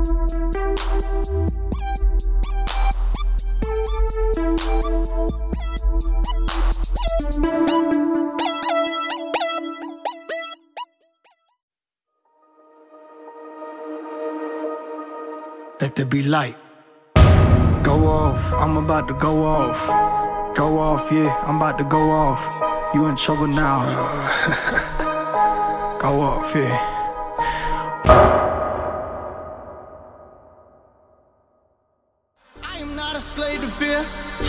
Let 0.00 0.08
there 15.96 16.06
be 16.06 16.22
light. 16.22 16.56
Go 17.82 18.06
off, 18.06 18.54
I'm 18.54 18.78
about 18.78 19.06
to 19.08 19.14
go 19.14 19.44
off. 19.44 19.86
Go 20.56 20.78
off, 20.78 21.12
yeah, 21.12 21.28
I'm 21.44 21.56
about 21.56 21.76
to 21.76 21.84
go 21.84 22.10
off. 22.10 22.40
You 22.94 23.06
in 23.06 23.16
trouble 23.16 23.48
now. 23.48 23.84
go 26.00 26.22
off, 26.22 26.54
yeah. 26.56 28.39
Fear. 33.90 34.06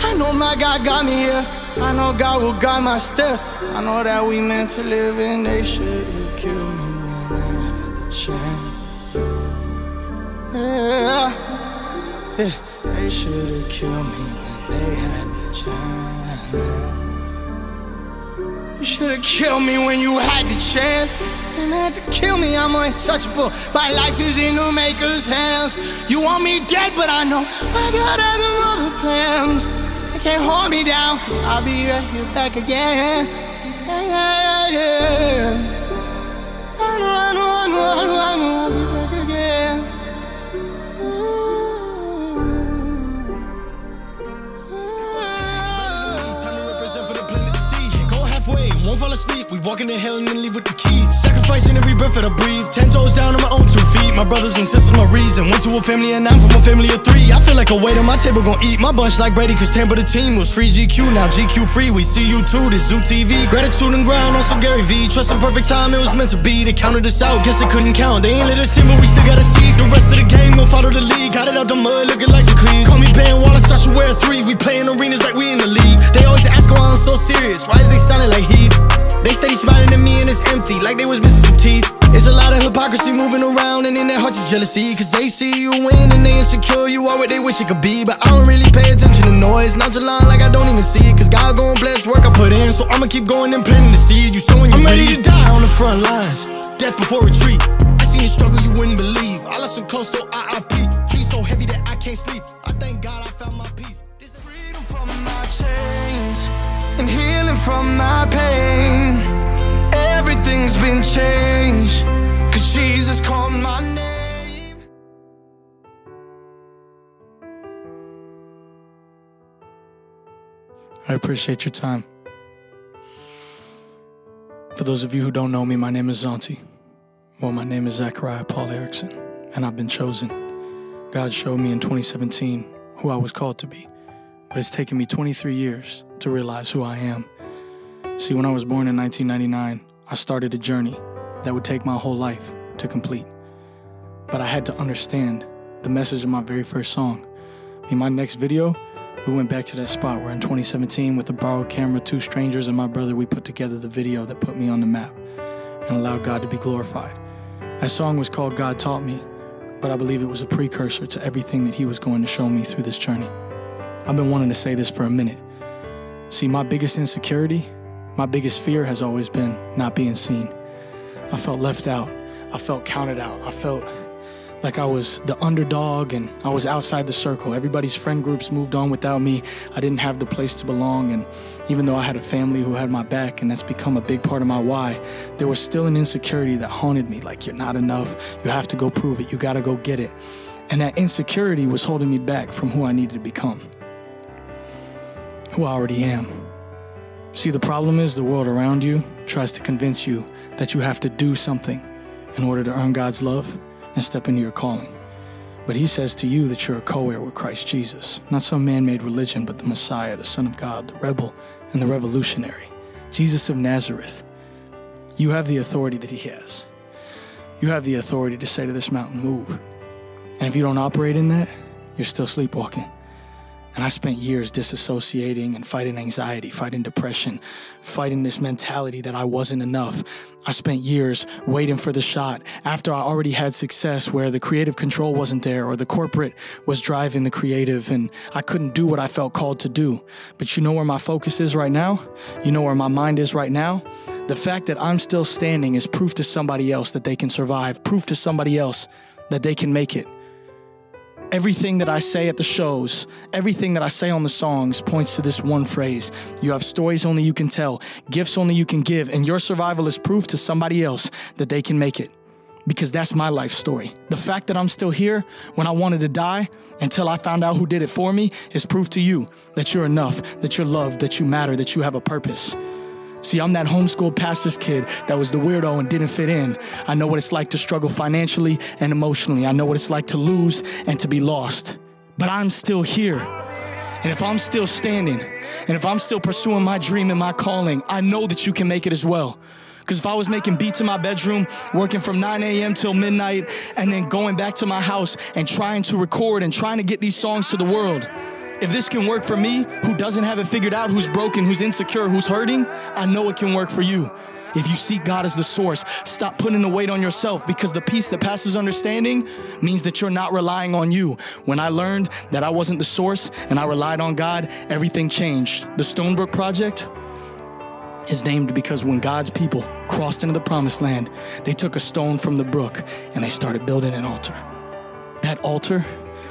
I 0.08 0.14
know 0.14 0.32
my 0.32 0.54
God 0.58 0.84
got 0.84 1.04
me 1.04 1.12
here. 1.12 1.46
I 1.76 1.92
know 1.92 2.12
God 2.12 2.42
will 2.42 2.58
guide 2.60 2.84
my 2.84 2.98
steps. 2.98 3.44
I 3.76 3.82
know 3.82 4.02
that 4.02 4.24
we 4.26 4.40
meant 4.40 4.70
to 4.70 4.82
live 4.82 5.18
and 5.18 5.46
they 5.46 5.62
should 5.64 6.06
kill 6.36 6.66
me 6.78 6.88
when 7.08 7.28
they 7.34 7.52
had 7.80 7.92
the 8.00 8.08
chance. 8.22 8.72
Yeah, 10.54 11.28
yeah. 12.38 12.52
They 12.94 13.08
should 13.08 13.48
have 13.54 13.68
killed 13.68 14.06
me 14.14 14.24
when 14.40 14.58
they 14.70 14.94
had 14.94 15.28
the 15.34 15.54
chance. 15.60 16.11
You 18.82 18.86
should 18.86 19.10
have 19.12 19.22
killed 19.22 19.62
me 19.62 19.78
when 19.78 20.00
you 20.00 20.18
had 20.18 20.46
the 20.46 20.58
chance. 20.58 21.14
And 21.54 21.72
had 21.72 21.94
to 21.94 22.02
kill 22.10 22.36
me, 22.36 22.56
I'm 22.56 22.74
untouchable. 22.74 23.52
My 23.72 23.92
life 23.92 24.18
is 24.18 24.40
in 24.40 24.56
the 24.56 24.72
maker's 24.72 25.28
hands. 25.28 25.78
You 26.10 26.20
want 26.20 26.42
me 26.42 26.58
dead, 26.66 26.92
but 26.96 27.08
I 27.08 27.22
know 27.22 27.42
my 27.46 27.88
God 27.94 28.18
has 28.18 28.42
other 28.74 28.90
plans. 28.98 29.68
They 30.10 30.18
can't 30.18 30.42
hold 30.42 30.68
me 30.68 30.82
down, 30.82 31.18
cause 31.18 31.38
I'll 31.46 31.64
be 31.64 31.86
right 31.86 32.02
here 32.10 32.24
back 32.34 32.56
again. 32.56 33.28
Yeah, 33.86 34.02
yeah, 34.02 34.31
fall 49.62 49.62
asleep. 49.62 49.62
We 49.62 49.68
walk 49.68 49.80
into 49.80 49.98
hell 49.98 50.18
and 50.18 50.28
then 50.28 50.42
leave 50.42 50.54
with 50.54 50.64
the 50.64 50.74
keys. 50.74 51.08
Sacrificing 51.22 51.76
every 51.76 51.94
breath 51.94 52.14
that 52.14 52.24
I 52.24 52.32
breathe. 52.32 52.66
Ten 52.72 52.90
toes 52.90 53.14
down 53.14 53.34
on 53.34 53.42
my 53.42 53.50
own 53.50 53.66
two 53.66 53.82
feet. 53.94 54.14
My 54.16 54.24
brothers 54.24 54.56
and 54.56 54.66
sisters, 54.66 54.92
my 54.96 55.06
reason. 55.10 55.50
Went 55.50 55.62
to 55.62 55.76
a 55.76 55.82
family 55.82 56.12
and 56.12 56.26
I'm 56.26 56.38
from 56.38 56.60
a 56.60 56.62
family 56.64 56.88
of 56.90 57.04
three. 57.04 57.32
I 57.32 57.40
feel 57.40 57.56
like 57.56 57.70
a 57.70 57.78
weight 57.78 57.98
on 57.98 58.06
my 58.06 58.16
table 58.16 58.42
gon' 58.42 58.60
eat 58.62 58.78
my 58.80 58.92
bunch 58.92 59.18
like 59.18 59.34
Brady, 59.34 59.54
cause 59.54 59.70
Tampa 59.70 59.94
the 59.94 60.04
team 60.04 60.36
was 60.36 60.52
free 60.52 60.70
GQ. 60.70 61.14
Now 61.14 61.28
GQ 61.28 61.66
free, 61.66 61.90
we 61.90 62.02
see 62.02 62.26
you 62.26 62.42
too. 62.44 62.70
This 62.70 62.88
Zoo 62.88 63.00
TV. 63.00 63.34
Gratitude 63.48 63.94
and 63.94 64.04
grind 64.04 64.36
on 64.36 64.42
some 64.42 64.60
Gary 64.60 64.82
V. 64.82 65.08
Trust 65.08 65.32
in 65.32 65.38
perfect 65.38 65.68
time, 65.68 65.94
it 65.94 66.00
was 66.00 66.14
meant 66.14 66.30
to 66.30 66.40
be. 66.40 66.64
They 66.64 66.72
counted 66.72 67.06
us 67.06 67.22
out, 67.22 67.44
guess 67.44 67.60
they 67.60 67.68
couldn't 67.68 67.94
count. 67.94 68.22
They 68.22 68.34
ain't 68.34 68.48
let 68.48 68.58
us 68.58 68.74
in, 68.76 68.86
but 68.88 68.98
we 69.00 69.06
still 69.06 69.26
gotta 69.26 69.44
see. 69.44 69.72
The 69.72 69.88
rest 69.88 70.10
of 70.12 70.18
the 70.18 70.28
game 70.28 70.52
gon' 70.58 70.68
follow 70.68 70.90
the 70.90 71.02
league. 71.02 71.32
Got 71.32 71.48
it 71.48 71.56
out 71.56 71.68
the 71.68 71.76
mud, 71.76 72.08
looking 72.08 72.30
like 72.30 72.46
cleats. 72.46 72.88
Call 72.88 72.98
me 72.98 73.10
Ben 73.14 73.40
Wallace, 73.40 73.70
I 73.70 73.76
should 73.78 73.94
wear 73.94 74.10
a 74.10 74.14
three. 74.14 74.42
We 74.44 74.54
playing 74.54 74.88
arenas 74.88 75.22
like 75.22 75.34
we 75.34 75.52
in 75.52 75.58
the 75.58 75.70
league. 75.70 75.98
They 76.12 76.24
always 76.24 76.46
ask 76.46 76.70
why 76.70 76.92
I'm 76.92 76.96
so 76.96 77.14
serious. 77.14 77.66
Why 77.66 77.80
is 77.80 77.88
they 77.88 78.00
sounding 78.00 78.30
like 78.30 78.46
Heath? 78.50 78.74
They 79.22 79.32
steady 79.54 79.68
smiling 79.68 79.92
at 79.92 80.00
me 80.00 80.20
and 80.20 80.28
it's 80.28 80.40
empty, 80.52 80.80
like 80.80 80.96
they 80.96 81.04
was 81.06 81.20
missing 81.20 81.44
some 81.44 81.56
teeth. 81.56 81.84
It's 82.12 82.26
a 82.26 82.32
lot 82.32 82.52
of 82.52 82.62
hypocrisy 82.62 83.12
moving 83.12 83.42
around, 83.42 83.86
and 83.86 83.96
in 83.96 84.06
their 84.06 84.20
hearts 84.20 84.36
is 84.38 84.50
jealousy. 84.50 84.94
Cause 84.94 85.10
they 85.10 85.28
see 85.28 85.62
you 85.62 85.70
win 85.70 86.12
and 86.12 86.24
they 86.24 86.36
insecure, 86.36 86.88
you 86.88 87.08
are 87.08 87.16
what 87.16 87.28
they 87.28 87.40
wish 87.40 87.60
it 87.60 87.68
could 87.68 87.80
be. 87.80 88.04
But 88.04 88.20
I 88.20 88.28
don't 88.30 88.46
really 88.46 88.70
pay 88.70 88.92
attention 88.92 89.24
to 89.24 89.32
noise, 89.32 89.76
Not 89.76 89.92
nonchalant 89.92 90.28
like 90.28 90.42
I 90.42 90.48
don't 90.48 90.68
even 90.68 90.84
see 90.84 91.08
it. 91.08 91.16
Cause 91.16 91.28
God 91.28 91.56
gon' 91.56 91.76
bless 91.80 92.06
work 92.06 92.20
I 92.20 92.32
put 92.36 92.52
in, 92.52 92.72
so 92.72 92.84
I'ma 92.88 93.06
keep 93.06 93.26
going 93.26 93.52
and 93.54 93.64
planting 93.64 93.90
the 93.90 94.00
seed. 94.00 94.34
You 94.34 94.40
sowing 94.40 94.70
your 94.70 94.80
I'm 94.80 94.84
ready 94.84 95.16
to 95.16 95.20
die 95.20 95.50
on 95.50 95.62
the 95.62 95.68
front 95.68 96.00
lines, 96.02 96.48
death 96.76 96.96
before 96.96 97.24
retreat. 97.24 97.60
I 98.00 98.04
seen 98.04 98.22
the 98.22 98.28
struggle 98.28 98.60
you 98.60 98.72
wouldn't 98.76 98.96
believe. 98.96 99.40
I 99.48 99.58
lost 99.58 99.76
some 99.76 99.86
close, 99.86 100.08
so 100.08 100.28
I 100.32 100.60
IP. 100.60 100.88
Dream 101.10 101.24
so 101.24 101.42
heavy 101.42 101.66
that 101.66 101.80
I 101.88 101.96
can't 101.96 102.18
sleep. 102.18 102.42
I 102.64 102.72
thank 102.72 103.02
God 103.02 103.20
I 103.26 103.30
found 103.40 103.56
my 103.56 103.68
peace. 103.76 104.04
This 104.20 104.32
freedom 104.44 104.82
from 104.84 105.08
my 105.24 105.42
chains 105.48 106.48
and 106.98 107.08
healing 107.08 107.56
from 107.56 107.96
my 107.96 108.26
pain. 108.30 108.81
Everything's 110.74 111.14
been 111.16 111.24
changed, 111.24 112.04
cause 112.52 112.74
Jesus 112.74 113.20
called 113.20 113.52
my 113.52 113.80
name. 113.94 114.76
I 121.08 121.14
appreciate 121.14 121.64
your 121.64 121.72
time. 121.72 122.04
For 124.76 124.84
those 124.84 125.04
of 125.04 125.12
you 125.12 125.22
who 125.22 125.30
don't 125.30 125.52
know 125.52 125.66
me, 125.66 125.76
my 125.76 125.90
name 125.90 126.08
is 126.08 126.24
Zauntee. 126.24 126.58
Well, 127.40 127.52
my 127.52 127.64
name 127.64 127.86
is 127.86 127.94
Zachariah 127.94 128.44
Paul 128.44 128.70
Erickson, 128.70 129.12
and 129.54 129.66
I've 129.66 129.76
been 129.76 129.88
chosen. 129.88 130.28
God 131.10 131.34
showed 131.34 131.58
me 131.58 131.72
in 131.72 131.80
2017 131.80 132.64
who 132.96 133.10
I 133.10 133.16
was 133.16 133.32
called 133.32 133.58
to 133.58 133.66
be, 133.66 133.88
but 134.48 134.58
it's 134.58 134.70
taken 134.70 134.96
me 134.96 135.04
23 135.04 135.54
years 135.54 136.04
to 136.20 136.30
realize 136.30 136.70
who 136.70 136.82
I 136.82 136.96
am. 136.96 137.26
See, 138.18 138.32
when 138.32 138.46
I 138.46 138.52
was 138.52 138.64
born 138.64 138.88
in 138.88 138.96
1999, 138.96 139.91
I 140.12 140.14
started 140.14 140.52
a 140.52 140.58
journey 140.58 140.94
that 141.42 141.54
would 141.54 141.64
take 141.64 141.86
my 141.86 141.96
whole 141.96 142.14
life 142.14 142.52
to 142.76 142.86
complete. 142.86 143.24
But 144.26 144.42
I 144.42 144.46
had 144.46 144.66
to 144.66 144.76
understand 144.76 145.46
the 145.80 145.88
message 145.88 146.22
of 146.22 146.28
my 146.28 146.42
very 146.42 146.64
first 146.64 146.92
song. 146.92 147.26
In 147.90 147.96
my 147.96 148.10
next 148.10 148.34
video, 148.34 148.76
we 149.26 149.32
went 149.32 149.48
back 149.48 149.64
to 149.66 149.76
that 149.76 149.88
spot 149.88 150.20
where 150.20 150.28
in 150.28 150.38
2017, 150.38 151.16
with 151.16 151.30
a 151.30 151.32
borrowed 151.32 151.70
camera, 151.70 151.98
two 151.98 152.20
strangers, 152.20 152.68
and 152.68 152.76
my 152.76 152.86
brother, 152.86 153.16
we 153.16 153.24
put 153.24 153.46
together 153.46 153.78
the 153.78 153.88
video 153.88 154.26
that 154.26 154.38
put 154.38 154.54
me 154.54 154.68
on 154.68 154.80
the 154.80 154.86
map 154.86 155.16
and 155.88 155.96
allowed 155.96 156.24
God 156.24 156.42
to 156.42 156.48
be 156.48 156.58
glorified. 156.58 157.16
That 157.80 157.88
song 157.88 158.18
was 158.18 158.28
called 158.28 158.54
God 158.54 158.78
Taught 158.78 159.04
Me, 159.04 159.18
but 159.80 159.90
I 159.90 159.96
believe 159.96 160.22
it 160.22 160.26
was 160.26 160.42
a 160.42 160.46
precursor 160.46 161.06
to 161.06 161.24
everything 161.24 161.64
that 161.64 161.74
He 161.74 161.86
was 161.86 161.98
going 161.98 162.20
to 162.20 162.28
show 162.28 162.50
me 162.50 162.64
through 162.64 162.84
this 162.84 162.98
journey. 162.98 163.30
I've 164.06 164.16
been 164.16 164.30
wanting 164.30 164.50
to 164.50 164.54
say 164.54 164.74
this 164.74 164.90
for 164.90 165.04
a 165.04 165.10
minute. 165.10 165.38
See, 166.28 166.48
my 166.48 166.64
biggest 166.64 166.98
insecurity, 166.98 167.64
my 168.16 168.26
biggest 168.26 168.60
fear 168.60 168.84
has 168.84 169.02
always 169.02 169.28
been 169.28 169.56
not 169.76 169.94
being 169.94 170.14
seen. 170.14 170.52
I 171.30 171.36
felt 171.36 171.60
left 171.60 171.86
out. 171.86 172.10
I 172.52 172.58
felt 172.58 172.84
counted 172.84 173.18
out. 173.18 173.40
I 173.42 173.50
felt 173.50 173.84
like 174.62 174.78
I 174.78 174.84
was 174.84 175.20
the 175.20 175.42
underdog 175.42 176.12
and 176.12 176.28
I 176.44 176.50
was 176.50 176.66
outside 176.66 177.06
the 177.06 177.12
circle. 177.12 177.54
Everybody's 177.54 177.96
friend 177.96 178.22
groups 178.22 178.52
moved 178.52 178.74
on 178.74 178.90
without 178.90 179.20
me. 179.20 179.42
I 179.74 179.80
didn't 179.80 179.98
have 179.98 180.18
the 180.18 180.26
place 180.26 180.54
to 180.56 180.66
belong. 180.66 181.10
And 181.10 181.26
even 181.68 181.86
though 181.86 181.96
I 181.96 182.02
had 182.02 182.16
a 182.16 182.22
family 182.22 182.62
who 182.62 182.74
had 182.74 182.90
my 182.90 183.02
back 183.02 183.42
and 183.42 183.50
that's 183.50 183.62
become 183.62 183.96
a 183.96 184.00
big 184.00 184.22
part 184.22 184.42
of 184.42 184.48
my 184.48 184.60
why, 184.60 185.00
there 185.38 185.48
was 185.48 185.58
still 185.58 185.86
an 185.86 185.96
insecurity 185.96 186.56
that 186.56 186.68
haunted 186.68 187.10
me 187.10 187.20
like, 187.20 187.46
you're 187.46 187.56
not 187.56 187.76
enough. 187.76 188.38
You 188.44 188.50
have 188.50 188.68
to 188.68 188.76
go 188.76 188.90
prove 188.90 189.18
it. 189.20 189.32
You 189.32 189.38
got 189.38 189.54
to 189.54 189.62
go 189.62 189.76
get 189.76 189.98
it. 189.98 190.10
And 190.70 190.80
that 190.80 190.96
insecurity 190.96 191.66
was 191.66 191.84
holding 191.84 192.10
me 192.10 192.18
back 192.18 192.52
from 192.52 192.70
who 192.70 192.84
I 192.84 192.92
needed 192.92 193.14
to 193.14 193.20
become, 193.20 193.68
who 195.52 195.64
I 195.64 195.72
already 195.72 196.04
am. 196.04 196.41
See, 197.34 197.50
the 197.50 197.58
problem 197.58 197.98
is 197.98 198.14
the 198.14 198.22
world 198.22 198.46
around 198.46 198.84
you 198.84 199.02
tries 199.26 199.52
to 199.52 199.62
convince 199.62 200.06
you 200.06 200.24
that 200.58 200.74
you 200.74 200.80
have 200.80 201.00
to 201.00 201.08
do 201.08 201.34
something 201.34 201.82
in 202.36 202.44
order 202.44 202.62
to 202.62 202.78
earn 202.78 202.92
God's 202.92 203.22
love 203.22 203.58
and 203.94 204.04
step 204.04 204.28
into 204.28 204.42
your 204.42 204.52
calling. 204.52 204.94
But 205.66 205.76
he 205.76 205.86
says 205.86 206.14
to 206.16 206.26
you 206.26 206.46
that 206.48 206.68
you're 206.68 206.76
a 206.76 206.82
co 206.82 207.08
heir 207.10 207.20
with 207.20 207.34
Christ 207.34 207.66
Jesus, 207.66 208.20
not 208.30 208.42
some 208.42 208.64
man 208.64 208.84
made 208.84 209.02
religion, 209.02 209.46
but 209.46 209.58
the 209.58 209.64
Messiah, 209.64 210.16
the 210.16 210.24
Son 210.24 210.46
of 210.46 210.58
God, 210.58 210.88
the 210.88 210.94
rebel, 210.96 211.32
and 211.72 211.80
the 211.80 211.86
revolutionary, 211.86 212.68
Jesus 213.10 213.48
of 213.48 213.56
Nazareth. 213.56 214.22
You 215.16 215.30
have 215.30 215.46
the 215.46 215.56
authority 215.56 215.96
that 215.98 216.10
he 216.10 216.28
has. 216.28 216.66
You 217.60 217.68
have 217.68 217.84
the 217.84 217.94
authority 217.94 218.36
to 218.36 218.46
say 218.46 218.66
to 218.66 218.72
this 218.72 218.92
mountain, 218.92 219.20
move. 219.20 219.58
And 220.38 220.48
if 220.48 220.56
you 220.56 220.62
don't 220.62 220.78
operate 220.78 221.16
in 221.16 221.28
that, 221.28 221.48
you're 221.96 222.04
still 222.04 222.26
sleepwalking. 222.26 222.90
And 223.74 223.84
I 223.84 223.88
spent 223.88 224.18
years 224.18 224.52
disassociating 224.52 225.56
and 225.56 225.66
fighting 225.66 225.96
anxiety, 225.96 226.50
fighting 226.50 226.82
depression, 226.82 227.40
fighting 227.80 228.22
this 228.22 228.40
mentality 228.40 229.00
that 229.00 229.14
I 229.14 229.24
wasn't 229.24 229.62
enough. 229.62 230.02
I 230.46 230.52
spent 230.52 230.80
years 230.80 231.26
waiting 231.46 231.76
for 231.76 231.92
the 231.92 232.00
shot 232.00 232.42
after 232.64 232.92
I 232.92 233.00
already 233.00 233.30
had 233.30 233.54
success 233.54 234.12
where 234.12 234.30
the 234.30 234.40
creative 234.40 234.76
control 234.76 235.14
wasn't 235.14 235.42
there 235.42 235.64
or 235.64 235.76
the 235.76 235.86
corporate 235.86 236.34
was 236.66 236.80
driving 236.80 237.22
the 237.24 237.30
creative 237.30 237.90
and 237.90 238.10
I 238.34 238.42
couldn't 238.42 238.74
do 238.74 238.86
what 238.86 238.98
I 238.98 239.06
felt 239.06 239.32
called 239.32 239.60
to 239.60 239.68
do. 239.68 240.04
But 240.36 240.56
you 240.56 240.62
know 240.62 240.72
where 240.72 240.84
my 240.84 240.98
focus 240.98 241.40
is 241.40 241.56
right 241.56 241.72
now? 241.72 242.06
You 242.44 242.52
know 242.52 242.62
where 242.62 242.74
my 242.74 242.88
mind 242.88 243.18
is 243.18 243.34
right 243.34 243.52
now? 243.52 243.82
The 244.26 244.36
fact 244.36 244.66
that 244.66 244.80
I'm 244.80 244.98
still 244.98 245.24
standing 245.24 245.76
is 245.76 245.86
proof 245.86 246.14
to 246.14 246.24
somebody 246.24 246.72
else 246.72 246.92
that 246.92 247.04
they 247.04 247.16
can 247.16 247.30
survive, 247.30 247.82
proof 247.84 248.06
to 248.06 248.14
somebody 248.14 248.58
else 248.58 248.86
that 249.30 249.42
they 249.42 249.54
can 249.54 249.72
make 249.72 249.96
it. 249.96 250.06
Everything 251.32 251.78
that 251.78 251.88
I 251.88 251.98
say 251.98 252.28
at 252.28 252.36
the 252.36 252.42
shows, 252.42 253.06
everything 253.32 253.72
that 253.72 253.82
I 253.82 253.88
say 253.88 254.10
on 254.10 254.22
the 254.22 254.28
songs 254.28 254.82
points 254.82 255.16
to 255.16 255.22
this 255.22 255.42
one 255.42 255.64
phrase. 255.64 256.12
You 256.42 256.52
have 256.52 256.62
stories 256.62 257.06
only 257.06 257.22
you 257.22 257.32
can 257.32 257.48
tell, 257.48 257.80
gifts 258.10 258.36
only 258.36 258.54
you 258.54 258.66
can 258.66 258.80
give, 258.82 259.08
and 259.08 259.26
your 259.26 259.38
survival 259.38 259.86
is 259.86 259.96
proof 259.96 260.26
to 260.28 260.36
somebody 260.36 260.84
else 260.84 261.10
that 261.36 261.48
they 261.48 261.62
can 261.62 261.78
make 261.78 262.00
it. 262.00 262.10
because 262.66 262.92
that's 262.92 263.14
my 263.14 263.28
life 263.28 263.50
story. 263.50 263.92
The 264.08 264.16
fact 264.16 264.46
that 264.46 264.56
I'm 264.56 264.68
still 264.68 264.90
here 264.90 265.24
when 265.54 265.66
I 265.66 265.70
wanted 265.70 266.00
to 266.00 266.08
die 266.08 266.48
until 266.80 267.08
I 267.08 267.16
found 267.16 267.42
out 267.42 267.56
who 267.56 267.66
did 267.66 267.82
it 267.82 267.88
for 267.88 268.12
me 268.12 268.30
is 268.52 268.64
proof 268.64 268.88
to 268.90 269.00
you 269.00 269.26
that 269.56 269.74
you're 269.74 269.84
enough, 269.84 270.40
that 270.40 270.58
you're 270.58 270.66
loved, 270.66 271.00
that 271.00 271.18
you 271.18 271.26
matter, 271.26 271.56
that 271.56 271.74
you 271.74 271.82
have 271.82 271.94
a 271.94 272.00
purpose. 272.00 272.54
See, 273.22 273.40
I'm 273.40 273.52
that 273.54 273.66
homeschooled 273.66 274.16
pastor's 274.16 274.58
kid 274.58 274.86
that 275.06 275.16
was 275.16 275.30
the 275.30 275.38
weirdo 275.38 275.78
and 275.78 275.88
didn't 275.88 276.08
fit 276.08 276.28
in. 276.28 276.58
I 276.86 276.94
know 276.94 277.06
what 277.06 277.18
it's 277.18 277.32
like 277.32 277.50
to 277.50 277.58
struggle 277.58 277.88
financially 277.88 278.58
and 278.80 278.92
emotionally. 278.92 279.46
I 279.46 279.52
know 279.52 279.64
what 279.64 279.76
it's 279.76 279.90
like 279.90 280.08
to 280.08 280.18
lose 280.18 280.62
and 280.86 280.98
to 281.00 281.08
be 281.08 281.20
lost. 281.20 281.78
But 282.18 282.28
I'm 282.28 282.50
still 282.50 282.82
here. 282.82 283.18
And 283.18 284.10
if 284.10 284.22
I'm 284.22 284.38
still 284.38 284.66
standing, 284.66 285.20
and 285.20 285.76
if 285.76 285.84
I'm 285.86 286.00
still 286.00 286.18
pursuing 286.18 286.64
my 286.64 286.78
dream 286.78 287.10
and 287.10 287.18
my 287.18 287.32
calling, 287.32 287.82
I 287.86 288.00
know 288.00 288.26
that 288.26 288.46
you 288.46 288.52
can 288.52 288.66
make 288.66 288.86
it 288.86 288.92
as 288.92 289.06
well. 289.06 289.38
Because 289.78 289.98
if 289.98 290.06
I 290.06 290.14
was 290.14 290.28
making 290.28 290.56
beats 290.56 290.80
in 290.80 290.86
my 290.86 290.96
bedroom, 290.96 291.46
working 291.72 292.00
from 292.00 292.18
9 292.18 292.42
a.m. 292.42 292.74
till 292.74 292.94
midnight, 292.94 293.48
and 293.76 293.92
then 293.92 294.08
going 294.08 294.36
back 294.36 294.54
to 294.56 294.66
my 294.66 294.80
house 294.80 295.16
and 295.36 295.46
trying 295.46 295.82
to 295.84 295.96
record 295.96 296.42
and 296.42 296.52
trying 296.52 296.78
to 296.78 296.84
get 296.84 297.00
these 297.00 297.16
songs 297.16 297.50
to 297.50 297.56
the 297.56 297.64
world, 297.64 298.08
if 298.62 298.70
this 298.70 298.88
can 298.88 299.06
work 299.08 299.24
for 299.24 299.36
me, 299.36 299.66
who 299.82 299.92
doesn't 299.92 300.22
have 300.22 300.38
it 300.38 300.46
figured 300.46 300.72
out, 300.72 300.88
who's 300.88 301.08
broken, 301.08 301.44
who's 301.44 301.60
insecure, 301.60 302.08
who's 302.08 302.28
hurting, 302.28 302.64
I 302.94 303.06
know 303.06 303.28
it 303.28 303.36
can 303.36 303.54
work 303.54 303.70
for 303.70 303.82
you. 303.82 304.08
If 304.54 304.68
you 304.68 304.76
seek 304.76 305.04
God 305.04 305.26
as 305.26 305.34
the 305.34 305.42
source, 305.42 305.82
stop 306.04 306.38
putting 306.38 306.62
the 306.62 306.68
weight 306.68 306.88
on 306.88 307.02
yourself 307.02 307.44
because 307.44 307.72
the 307.72 307.80
peace 307.80 308.08
that 308.10 308.20
passes 308.20 308.54
understanding 308.54 309.26
means 309.62 309.82
that 309.82 310.00
you're 310.00 310.10
not 310.10 310.32
relying 310.32 310.76
on 310.76 310.92
you. 310.92 311.14
When 311.44 311.58
I 311.58 311.70
learned 311.70 312.08
that 312.30 312.44
I 312.44 312.50
wasn't 312.50 312.78
the 312.78 312.84
source 312.84 313.32
and 313.50 313.58
I 313.58 313.64
relied 313.64 314.00
on 314.00 314.14
God, 314.14 314.48
everything 314.68 315.08
changed. 315.08 315.64
The 315.76 315.84
Stonebrook 315.84 316.30
Project, 316.30 316.88
is 318.08 318.24
named 318.24 318.52
because 318.52 318.84
when 318.84 318.98
God's 318.98 319.30
people 319.30 319.62
crossed 319.88 320.24
into 320.24 320.32
the 320.32 320.40
promised 320.40 320.82
land, 320.82 321.08
they 321.44 321.52
took 321.52 321.76
a 321.76 321.80
stone 321.80 322.18
from 322.18 322.34
the 322.36 322.42
brook 322.42 322.82
and 323.14 323.22
they 323.22 323.28
started 323.28 323.64
building 323.64 323.94
an 323.94 324.04
altar. 324.04 324.34
That 325.22 325.38
altar 325.44 325.84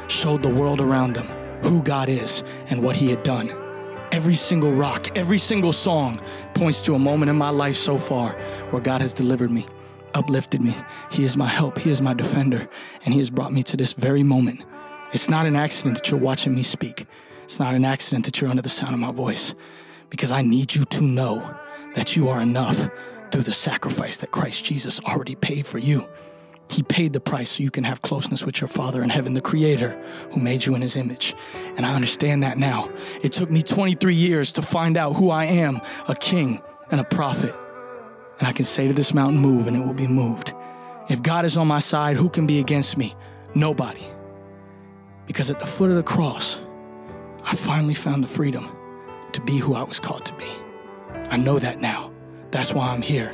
showed 0.08 0.44
the 0.44 0.54
world 0.54 0.82
around 0.82 1.14
them 1.14 1.41
who 1.72 1.82
God 1.82 2.10
is 2.10 2.44
and 2.68 2.84
what 2.84 2.98
He 2.98 3.10
had 3.10 3.24
done. 3.24 3.50
Every 4.12 4.36
single 4.36 4.74
rock, 4.74 5.18
every 5.18 5.38
single 5.38 5.72
song 5.72 6.20
points 6.54 6.82
to 6.82 6.96
a 6.96 7.00
moment 7.00 7.30
in 7.30 7.38
my 7.38 7.50
life 7.50 7.78
so 7.78 7.98
far 7.98 8.34
where 8.72 8.82
God 8.82 9.00
has 9.00 9.14
delivered 9.14 9.52
me, 9.52 9.66
uplifted 10.14 10.62
me. 10.62 10.76
He 11.12 11.24
is 11.24 11.38
my 11.38 11.48
help, 11.48 11.80
He 11.80 11.90
is 11.90 12.02
my 12.02 12.14
defender, 12.14 12.68
and 13.06 13.14
He 13.14 13.22
has 13.22 13.30
brought 13.30 13.54
me 13.54 13.64
to 13.64 13.78
this 13.78 13.94
very 13.94 14.22
moment. 14.22 14.66
It's 15.14 15.30
not 15.30 15.46
an 15.46 15.56
accident 15.56 15.96
that 15.96 16.12
you're 16.12 16.20
watching 16.20 16.54
me 16.54 16.62
speak. 16.62 17.06
It's 17.46 17.58
not 17.58 17.74
an 17.74 17.86
accident 17.86 18.26
that 18.26 18.42
you're 18.42 18.50
under 18.50 18.62
the 18.62 18.68
sound 18.68 18.94
of 18.94 19.00
my 19.00 19.14
voice 19.14 19.56
because 20.10 20.34
I 20.34 20.42
need 20.42 20.76
you 20.76 20.84
to 20.84 21.04
know 21.06 21.58
that 21.96 22.18
you 22.18 22.28
are 22.28 22.42
enough 22.42 22.90
through 23.32 23.44
the 23.44 23.54
sacrifice 23.54 24.18
that 24.18 24.32
Christ 24.32 24.66
Jesus 24.66 25.00
already 25.06 25.36
paid 25.36 25.66
for 25.66 25.78
you. 25.78 26.06
He 26.72 26.84
paid 26.84 27.12
the 27.12 27.20
price 27.20 27.52
so 27.52 27.64
you 27.64 27.70
can 27.70 27.84
have 27.84 28.02
closeness 28.02 28.46
with 28.46 28.62
your 28.62 28.70
Father 28.70 29.04
in 29.04 29.10
heaven, 29.10 29.34
the 29.34 29.42
Creator 29.42 30.02
who 30.32 30.40
made 30.40 30.66
you 30.66 30.74
in 30.74 30.82
His 30.82 30.96
image. 30.96 31.36
And 31.76 31.86
I 31.86 31.94
understand 31.94 32.44
that 32.44 32.58
now. 32.58 32.90
It 33.22 33.34
took 33.34 33.52
me 33.52 33.62
23 33.62 34.16
years 34.16 34.54
to 34.54 34.62
find 34.62 34.96
out 34.96 35.14
who 35.14 35.32
I 35.32 35.46
am 35.46 35.82
a 36.08 36.16
king 36.16 36.62
and 36.90 37.02
a 37.02 37.04
prophet. 37.04 37.54
And 38.40 38.48
I 38.48 38.54
can 38.54 38.64
say 38.64 38.88
to 38.88 38.94
this 38.94 39.14
mountain, 39.14 39.38
move, 39.38 39.68
and 39.68 39.76
it 39.76 39.86
will 39.86 39.94
be 39.94 40.08
moved. 40.08 40.54
If 41.10 41.22
God 41.22 41.44
is 41.44 41.58
on 41.58 41.68
my 41.68 41.80
side, 41.80 42.16
who 42.16 42.30
can 42.30 42.48
be 42.48 42.60
against 42.60 42.98
me? 42.98 43.16
Nobody. 43.54 44.06
Because 45.28 45.50
at 45.50 45.60
the 45.60 45.66
foot 45.66 45.90
of 45.90 45.98
the 45.98 46.04
cross, 46.04 46.64
I 47.44 47.54
finally 47.54 47.96
found 47.96 48.24
the 48.24 48.28
freedom 48.28 48.72
to 49.34 49.42
be 49.42 49.58
who 49.58 49.76
I 49.76 49.84
was 49.84 50.00
called 50.00 50.26
to 50.26 50.34
be. 50.36 50.48
I 51.30 51.36
know 51.36 51.60
that 51.60 51.82
now. 51.82 52.14
That's 52.52 52.74
why 52.74 52.94
I'm 52.94 53.02
here. 53.02 53.32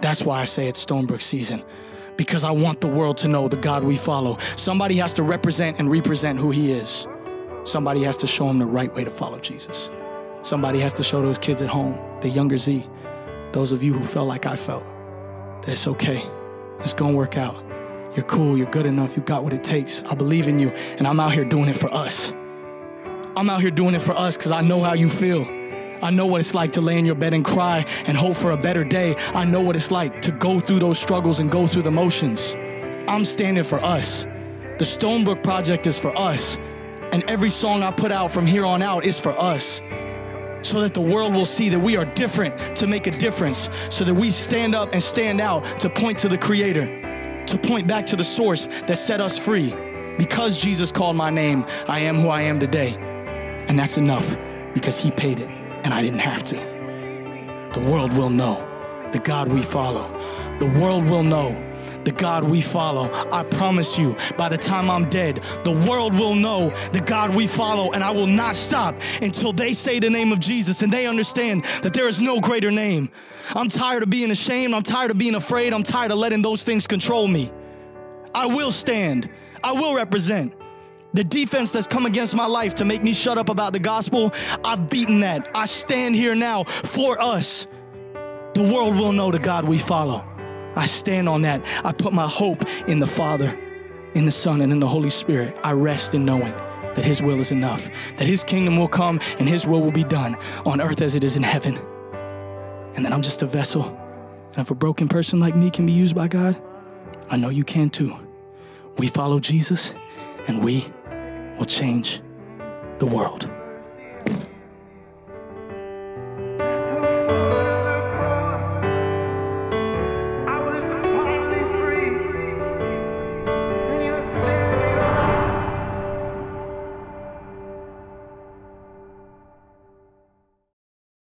That's 0.00 0.24
why 0.24 0.40
I 0.40 0.44
say 0.44 0.66
it's 0.66 0.84
Stonebrook 0.84 1.22
season. 1.22 1.62
Because 2.20 2.44
I 2.44 2.50
want 2.50 2.82
the 2.82 2.86
world 2.86 3.16
to 3.18 3.28
know 3.28 3.48
the 3.48 3.56
God 3.56 3.82
we 3.82 3.96
follow. 3.96 4.36
Somebody 4.54 4.96
has 4.96 5.14
to 5.14 5.22
represent 5.22 5.78
and 5.78 5.90
represent 5.90 6.38
who 6.38 6.50
He 6.50 6.70
is. 6.70 7.08
Somebody 7.64 8.02
has 8.02 8.18
to 8.18 8.26
show 8.26 8.46
them 8.46 8.58
the 8.58 8.66
right 8.66 8.94
way 8.94 9.04
to 9.04 9.10
follow 9.10 9.38
Jesus. 9.38 9.88
Somebody 10.42 10.80
has 10.80 10.92
to 10.92 11.02
show 11.02 11.22
those 11.22 11.38
kids 11.38 11.62
at 11.62 11.68
home, 11.68 11.98
the 12.20 12.28
younger 12.28 12.58
Z, 12.58 12.86
those 13.52 13.72
of 13.72 13.82
you 13.82 13.94
who 13.94 14.04
felt 14.04 14.28
like 14.28 14.44
I 14.44 14.54
felt, 14.54 14.84
that 15.62 15.70
it's 15.70 15.86
okay. 15.86 16.22
It's 16.80 16.92
gonna 16.92 17.16
work 17.16 17.38
out. 17.38 17.56
You're 18.14 18.26
cool, 18.26 18.58
you're 18.58 18.70
good 18.70 18.84
enough, 18.84 19.16
you 19.16 19.22
got 19.22 19.42
what 19.42 19.54
it 19.54 19.64
takes. 19.64 20.02
I 20.02 20.14
believe 20.14 20.46
in 20.46 20.58
you, 20.58 20.68
and 20.98 21.06
I'm 21.06 21.18
out 21.20 21.32
here 21.32 21.46
doing 21.46 21.70
it 21.70 21.76
for 21.76 21.88
us. 21.90 22.34
I'm 23.34 23.48
out 23.48 23.62
here 23.62 23.70
doing 23.70 23.94
it 23.94 24.02
for 24.02 24.12
us 24.12 24.36
because 24.36 24.52
I 24.52 24.60
know 24.60 24.82
how 24.82 24.92
you 24.92 25.08
feel. 25.08 25.46
I 26.02 26.10
know 26.10 26.26
what 26.26 26.40
it's 26.40 26.54
like 26.54 26.72
to 26.72 26.80
lay 26.80 26.98
in 26.98 27.04
your 27.04 27.14
bed 27.14 27.34
and 27.34 27.44
cry 27.44 27.84
and 28.06 28.16
hope 28.16 28.36
for 28.36 28.52
a 28.52 28.56
better 28.56 28.84
day. 28.84 29.14
I 29.34 29.44
know 29.44 29.60
what 29.60 29.76
it's 29.76 29.90
like 29.90 30.22
to 30.22 30.32
go 30.32 30.58
through 30.58 30.78
those 30.78 30.98
struggles 30.98 31.40
and 31.40 31.50
go 31.50 31.66
through 31.66 31.82
the 31.82 31.90
motions. 31.90 32.56
I'm 33.06 33.24
standing 33.24 33.64
for 33.64 33.82
us. 33.84 34.24
The 34.78 34.86
Stonebrook 34.86 35.42
Project 35.42 35.86
is 35.86 35.98
for 35.98 36.16
us. 36.16 36.56
And 37.12 37.22
every 37.28 37.50
song 37.50 37.82
I 37.82 37.90
put 37.90 38.12
out 38.12 38.30
from 38.30 38.46
here 38.46 38.64
on 38.64 38.82
out 38.82 39.04
is 39.04 39.20
for 39.20 39.30
us. 39.30 39.82
So 40.62 40.80
that 40.80 40.94
the 40.94 41.00
world 41.00 41.34
will 41.34 41.46
see 41.46 41.68
that 41.68 41.78
we 41.78 41.96
are 41.96 42.04
different 42.04 42.56
to 42.76 42.86
make 42.86 43.06
a 43.06 43.10
difference. 43.10 43.68
So 43.90 44.04
that 44.04 44.14
we 44.14 44.30
stand 44.30 44.74
up 44.74 44.90
and 44.92 45.02
stand 45.02 45.40
out 45.40 45.64
to 45.80 45.90
point 45.90 46.18
to 46.20 46.28
the 46.28 46.38
Creator, 46.38 47.44
to 47.46 47.58
point 47.58 47.86
back 47.86 48.06
to 48.06 48.16
the 48.16 48.24
source 48.24 48.66
that 48.86 48.96
set 48.96 49.20
us 49.20 49.38
free. 49.38 49.74
Because 50.16 50.56
Jesus 50.58 50.92
called 50.92 51.16
my 51.16 51.30
name, 51.30 51.66
I 51.88 52.00
am 52.00 52.16
who 52.16 52.28
I 52.28 52.42
am 52.42 52.58
today. 52.58 52.96
And 53.68 53.78
that's 53.78 53.96
enough 53.98 54.36
because 54.72 55.00
He 55.00 55.10
paid 55.10 55.40
it 55.40 55.59
and 55.84 55.92
I 55.94 56.02
didn't 56.02 56.20
have 56.20 56.42
to. 56.44 56.56
The 57.72 57.80
world 57.90 58.12
will 58.12 58.30
know 58.30 58.66
the 59.12 59.18
God 59.18 59.48
we 59.48 59.62
follow. 59.62 60.08
The 60.58 60.68
world 60.80 61.04
will 61.04 61.22
know 61.22 61.66
the 62.04 62.12
God 62.12 62.44
we 62.44 62.60
follow. 62.60 63.10
I 63.30 63.42
promise 63.42 63.98
you, 63.98 64.16
by 64.36 64.48
the 64.48 64.56
time 64.56 64.90
I'm 64.90 65.08
dead, 65.08 65.36
the 65.64 65.72
world 65.88 66.14
will 66.14 66.34
know 66.34 66.70
the 66.92 67.00
God 67.00 67.34
we 67.34 67.46
follow, 67.46 67.92
and 67.92 68.02
I 68.02 68.10
will 68.10 68.26
not 68.26 68.56
stop 68.56 68.96
until 69.20 69.52
they 69.52 69.72
say 69.72 69.98
the 69.98 70.10
name 70.10 70.32
of 70.32 70.40
Jesus 70.40 70.82
and 70.82 70.92
they 70.92 71.06
understand 71.06 71.64
that 71.82 71.92
there 71.92 72.08
is 72.08 72.20
no 72.20 72.40
greater 72.40 72.70
name. 72.70 73.10
I'm 73.54 73.68
tired 73.68 74.02
of 74.02 74.10
being 74.10 74.30
ashamed. 74.30 74.74
I'm 74.74 74.82
tired 74.82 75.10
of 75.10 75.18
being 75.18 75.34
afraid. 75.34 75.72
I'm 75.72 75.82
tired 75.82 76.10
of 76.12 76.18
letting 76.18 76.42
those 76.42 76.62
things 76.62 76.86
control 76.86 77.26
me. 77.26 77.50
I 78.34 78.46
will 78.46 78.70
stand. 78.70 79.28
I 79.62 79.72
will 79.72 79.96
represent. 79.96 80.54
The 81.12 81.24
defense 81.24 81.70
that's 81.70 81.86
come 81.86 82.06
against 82.06 82.36
my 82.36 82.46
life 82.46 82.74
to 82.76 82.84
make 82.84 83.02
me 83.02 83.12
shut 83.12 83.36
up 83.36 83.48
about 83.48 83.72
the 83.72 83.78
gospel, 83.78 84.32
I've 84.64 84.88
beaten 84.88 85.20
that. 85.20 85.50
I 85.54 85.66
stand 85.66 86.14
here 86.14 86.34
now 86.34 86.64
for 86.64 87.20
us. 87.20 87.66
The 88.54 88.62
world 88.72 88.94
will 88.94 89.12
know 89.12 89.30
the 89.30 89.38
God 89.38 89.64
we 89.64 89.78
follow. 89.78 90.24
I 90.76 90.86
stand 90.86 91.28
on 91.28 91.42
that. 91.42 91.66
I 91.84 91.92
put 91.92 92.12
my 92.12 92.28
hope 92.28 92.62
in 92.86 93.00
the 93.00 93.06
Father, 93.06 93.58
in 94.14 94.24
the 94.24 94.32
Son, 94.32 94.60
and 94.60 94.72
in 94.72 94.78
the 94.78 94.86
Holy 94.86 95.10
Spirit. 95.10 95.58
I 95.64 95.72
rest 95.72 96.14
in 96.14 96.24
knowing 96.24 96.52
that 96.94 97.04
His 97.04 97.22
will 97.22 97.40
is 97.40 97.50
enough, 97.50 97.88
that 98.16 98.26
His 98.26 98.44
kingdom 98.44 98.76
will 98.76 98.88
come 98.88 99.18
and 99.38 99.48
His 99.48 99.66
will 99.66 99.82
will 99.82 99.92
be 99.92 100.04
done 100.04 100.36
on 100.64 100.80
earth 100.80 101.00
as 101.00 101.16
it 101.16 101.24
is 101.24 101.36
in 101.36 101.42
heaven. 101.42 101.78
And 102.94 103.04
that 103.04 103.12
I'm 103.12 103.22
just 103.22 103.42
a 103.42 103.46
vessel. 103.46 103.96
And 104.50 104.58
if 104.58 104.70
a 104.70 104.74
broken 104.74 105.08
person 105.08 105.40
like 105.40 105.56
me 105.56 105.70
can 105.70 105.86
be 105.86 105.92
used 105.92 106.14
by 106.14 106.28
God, 106.28 106.60
I 107.28 107.36
know 107.36 107.48
you 107.48 107.64
can 107.64 107.88
too. 107.88 108.14
We 108.98 109.08
follow 109.08 109.38
Jesus 109.40 109.94
and 110.48 110.64
we 110.64 110.84
will 111.60 111.66
change 111.66 112.22
the 112.98 113.06
world. 113.06 113.59